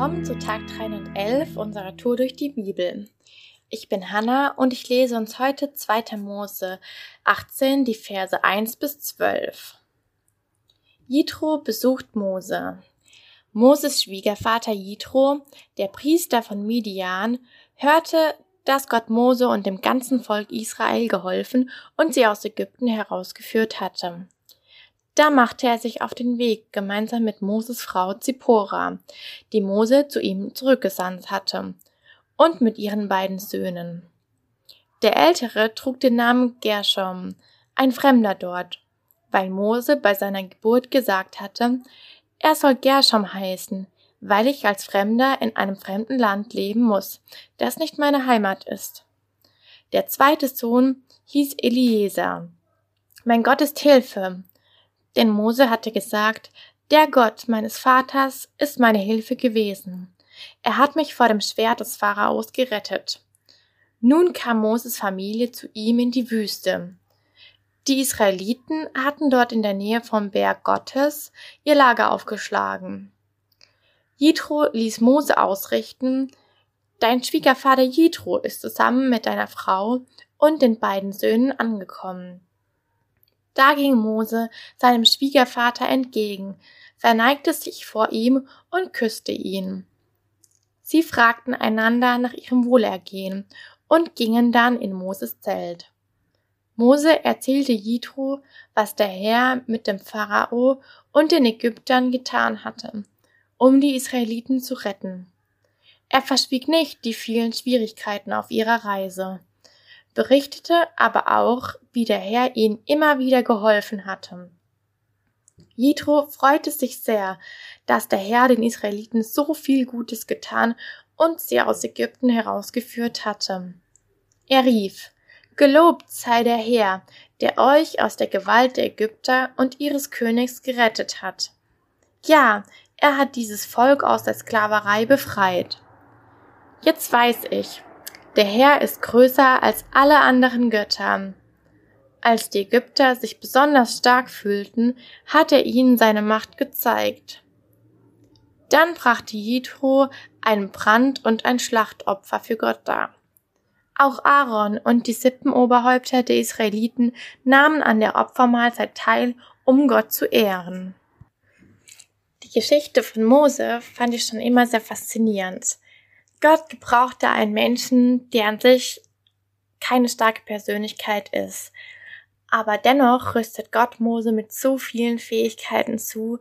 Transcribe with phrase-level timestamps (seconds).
[0.00, 3.10] Willkommen zu Tag 311 unserer Tour durch die Bibel.
[3.68, 6.16] Ich bin Hanna und ich lese uns heute 2.
[6.16, 6.80] Mose
[7.24, 9.74] 18, die Verse 1 bis 12.
[11.06, 12.82] Jitro besucht Mose.
[13.52, 15.44] Moses Schwiegervater Jitro,
[15.76, 17.38] der Priester von Midian,
[17.74, 23.80] hörte, dass Gott Mose und dem ganzen Volk Israel geholfen und sie aus Ägypten herausgeführt
[23.80, 24.26] hatte.
[25.14, 28.98] Da machte er sich auf den Weg gemeinsam mit Moses Frau Zippora,
[29.52, 31.74] die Mose zu ihm zurückgesandt hatte,
[32.36, 34.02] und mit ihren beiden Söhnen.
[35.02, 37.34] Der ältere trug den Namen Gershom,
[37.74, 38.80] ein Fremder dort,
[39.30, 41.80] weil Mose bei seiner Geburt gesagt hatte,
[42.38, 43.86] er soll Gershom heißen,
[44.20, 47.20] weil ich als Fremder in einem fremden Land leben muss,
[47.58, 49.04] das nicht meine Heimat ist.
[49.92, 52.48] Der zweite Sohn hieß Eliezer.
[53.24, 54.42] Mein Gott ist Hilfe,
[55.16, 56.50] denn Mose hatte gesagt,
[56.90, 60.14] der Gott meines Vaters ist meine Hilfe gewesen.
[60.62, 63.20] Er hat mich vor dem Schwert des Pharaos gerettet.
[64.00, 66.96] Nun kam Moses Familie zu ihm in die Wüste.
[67.86, 71.32] Die Israeliten hatten dort in der Nähe vom Berg Gottes
[71.64, 73.12] ihr Lager aufgeschlagen.
[74.16, 76.30] Jitro ließ Mose ausrichten,
[76.98, 80.00] Dein Schwiegervater Jitro ist zusammen mit deiner Frau
[80.36, 82.46] und den beiden Söhnen angekommen.
[83.54, 86.56] Da ging Mose seinem Schwiegervater entgegen,
[86.96, 89.86] verneigte sich vor ihm und küsste ihn.
[90.82, 93.46] Sie fragten einander nach ihrem Wohlergehen
[93.88, 95.90] und gingen dann in Moses Zelt.
[96.76, 98.40] Mose erzählte Jitro,
[98.74, 100.80] was der Herr mit dem Pharao
[101.12, 103.04] und den Ägyptern getan hatte,
[103.58, 105.30] um die Israeliten zu retten.
[106.08, 109.40] Er verschwieg nicht die vielen Schwierigkeiten auf ihrer Reise
[110.14, 114.50] berichtete aber auch, wie der Herr ihnen immer wieder geholfen hatte.
[115.74, 117.38] Jethro freute sich sehr,
[117.86, 120.74] dass der Herr den Israeliten so viel Gutes getan
[121.16, 123.74] und sie aus Ägypten herausgeführt hatte.
[124.48, 125.12] Er rief,
[125.56, 127.02] Gelobt sei der Herr,
[127.42, 131.50] der euch aus der Gewalt der Ägypter und ihres Königs gerettet hat.
[132.24, 132.64] Ja,
[132.96, 135.82] er hat dieses Volk aus der Sklaverei befreit.
[136.82, 137.82] Jetzt weiß ich,
[138.40, 141.34] der Herr ist größer als alle anderen Götter.
[142.22, 144.96] Als die Ägypter sich besonders stark fühlten,
[145.26, 147.44] hat er ihnen seine Macht gezeigt.
[148.70, 150.08] Dann brachte Jitro
[150.40, 153.14] einen Brand- und ein Schlachtopfer für Gott dar.
[153.94, 157.12] Auch Aaron und die Sippenoberhäupter der Israeliten
[157.44, 159.34] nahmen an der Opfermahlzeit teil,
[159.64, 160.94] um Gott zu ehren.
[162.42, 165.76] Die Geschichte von Mose fand ich schon immer sehr faszinierend.
[166.40, 169.02] Gott gebrauchte einen Menschen, der an sich
[169.80, 171.72] keine starke Persönlichkeit ist.
[172.50, 176.38] Aber dennoch rüstet Gott Mose mit so vielen Fähigkeiten zu,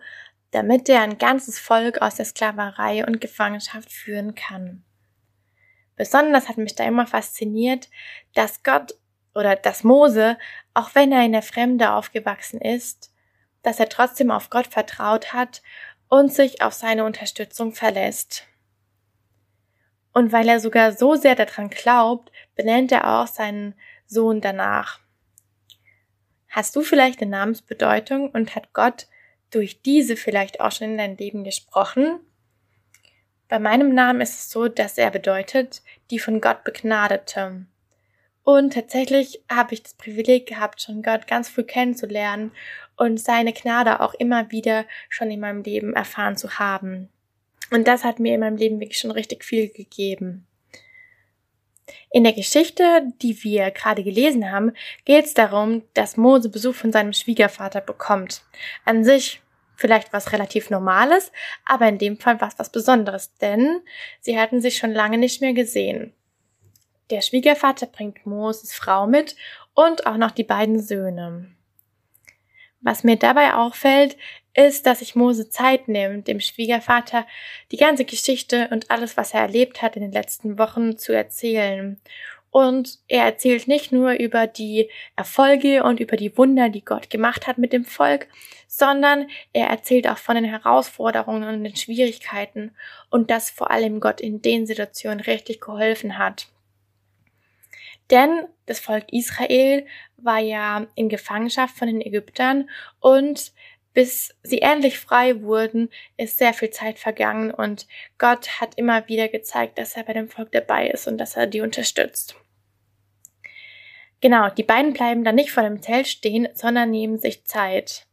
[0.52, 4.84] damit er ein ganzes Volk aus der Sklaverei und Gefangenschaft führen kann.
[5.96, 7.90] Besonders hat mich da immer fasziniert,
[8.34, 8.96] dass Gott
[9.36, 10.38] oder dass Mose,
[10.74, 13.12] auch wenn er in der Fremde aufgewachsen ist,
[13.62, 15.62] dass er trotzdem auf Gott vertraut hat
[16.08, 18.48] und sich auf seine Unterstützung verlässt.
[20.20, 23.74] Und weil er sogar so sehr daran glaubt, benennt er auch seinen
[24.06, 25.00] Sohn danach.
[26.50, 29.08] Hast du vielleicht eine Namensbedeutung und hat Gott
[29.50, 32.20] durch diese vielleicht auch schon in dein Leben gesprochen?
[33.48, 37.66] Bei meinem Namen ist es so, dass er bedeutet, die von Gott begnadete.
[38.44, 42.52] Und tatsächlich habe ich das Privileg gehabt, schon Gott ganz früh kennenzulernen
[42.98, 47.08] und seine Gnade auch immer wieder schon in meinem Leben erfahren zu haben.
[47.72, 50.48] Und das hat mir in meinem Leben wirklich schon richtig viel gegeben.
[52.12, 54.74] In der Geschichte, die wir gerade gelesen haben,
[55.06, 58.44] geht es darum, dass Mose Besuch von seinem Schwiegervater bekommt.
[58.86, 59.42] An sich
[59.76, 61.32] vielleicht was relativ Normales,
[61.66, 63.80] aber in dem Fall was was Besonderes, denn
[64.20, 66.14] sie hatten sich schon lange nicht mehr gesehen.
[67.10, 69.36] Der Schwiegervater bringt Moses Frau mit
[69.74, 71.50] und auch noch die beiden Söhne.
[72.82, 74.18] Was mir dabei auffällt,
[74.60, 77.26] ist, dass sich Mose Zeit nimmt, dem Schwiegervater
[77.72, 82.00] die ganze Geschichte und alles, was er erlebt hat in den letzten Wochen zu erzählen.
[82.52, 87.46] Und er erzählt nicht nur über die Erfolge und über die Wunder, die Gott gemacht
[87.46, 88.28] hat mit dem Volk,
[88.68, 92.72] sondern er erzählt auch von den Herausforderungen und den Schwierigkeiten
[93.10, 96.48] und dass vor allem Gott in den Situationen richtig geholfen hat.
[98.10, 99.86] Denn das Volk Israel
[100.18, 102.70] war ja in Gefangenschaft von den Ägyptern
[103.00, 103.54] und
[103.94, 107.88] bis sie endlich frei wurden, ist sehr viel Zeit vergangen und
[108.18, 111.48] Gott hat immer wieder gezeigt, dass er bei dem Volk dabei ist und dass er
[111.48, 112.36] die unterstützt.
[114.22, 118.06] Genau, die beiden bleiben dann nicht vor dem Zelt stehen, sondern nehmen sich Zeit.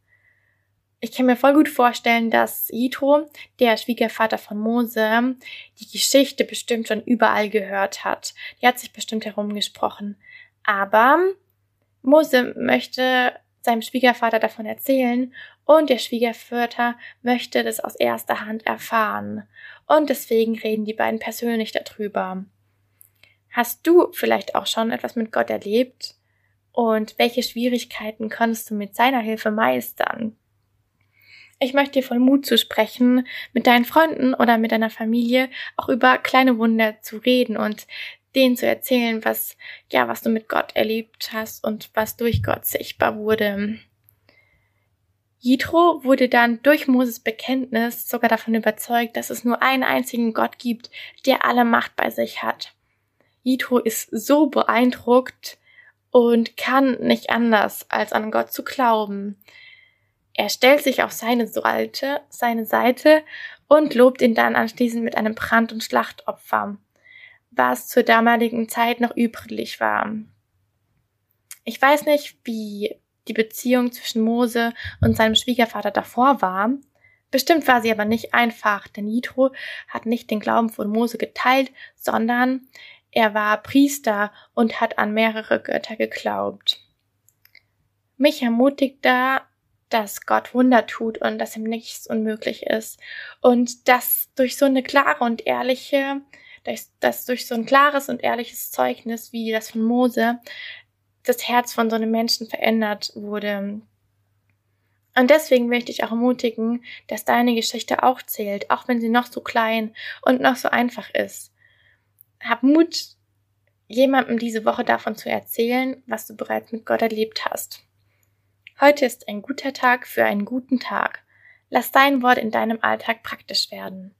[0.99, 3.29] ich kann mir voll gut vorstellen, dass Jitro,
[3.59, 5.35] der Schwiegervater von Mose,
[5.79, 8.33] die Geschichte bestimmt schon überall gehört hat.
[8.61, 10.17] Die hat sich bestimmt herumgesprochen.
[10.63, 11.19] Aber
[12.01, 15.33] Mose möchte seinem Schwiegervater davon erzählen
[15.67, 19.43] und der Schwiegervater möchte das aus erster Hand erfahren.
[19.85, 22.45] Und deswegen reden die beiden persönlich darüber.
[23.51, 26.15] Hast du vielleicht auch schon etwas mit Gott erlebt?
[26.71, 30.37] Und welche Schwierigkeiten konntest du mit seiner Hilfe meistern?
[31.59, 35.89] Ich möchte dir voll Mut zu sprechen, mit deinen Freunden oder mit deiner Familie auch
[35.89, 37.87] über kleine Wunder zu reden und
[38.35, 39.57] denen zu erzählen, was,
[39.91, 43.79] ja, was du mit Gott erlebt hast und was durch Gott sichtbar wurde.
[45.39, 50.57] Jitro wurde dann durch Moses Bekenntnis sogar davon überzeugt, dass es nur einen einzigen Gott
[50.57, 50.89] gibt,
[51.25, 52.73] der alle Macht bei sich hat.
[53.43, 55.57] Jitro ist so beeindruckt
[56.09, 59.37] und kann nicht anders, als an Gott zu glauben.
[60.33, 63.23] Er stellt sich auf seine Seite, seine Seite
[63.67, 66.77] und lobt ihn dann anschließend mit einem Brand- und Schlachtopfer,
[67.51, 70.13] was zur damaligen Zeit noch üblich war.
[71.63, 72.95] Ich weiß nicht, wie
[73.27, 76.71] die Beziehung zwischen Mose und seinem Schwiegervater davor war.
[77.31, 79.51] Bestimmt war sie aber nicht einfach, denn Jitro
[79.87, 82.67] hat nicht den Glauben von Mose geteilt, sondern
[83.11, 86.81] er war Priester und hat an mehrere Götter geglaubt.
[88.17, 89.41] Mich ermutigt da
[89.89, 92.99] dass Gott Wunder tut und dass ihm nichts unmöglich ist.
[93.41, 96.21] Und dass durch so eine klare und ehrliche,
[96.99, 100.39] dass durch so ein klares und ehrliches Zeugnis wie das von Mose
[101.27, 103.81] das Herz von so einem Menschen verändert wurde.
[105.15, 109.25] Und deswegen möchte ich auch ermutigen, dass deine Geschichte auch zählt, auch wenn sie noch
[109.25, 111.51] so klein und noch so einfach ist.
[112.39, 113.15] Hab Mut,
[113.87, 117.83] jemandem diese Woche davon zu erzählen, was du bereits mit Gott erlebt hast.
[118.79, 121.23] Heute ist ein guter Tag für einen guten Tag.
[121.69, 124.13] Lass dein Wort in deinem Alltag praktisch werden.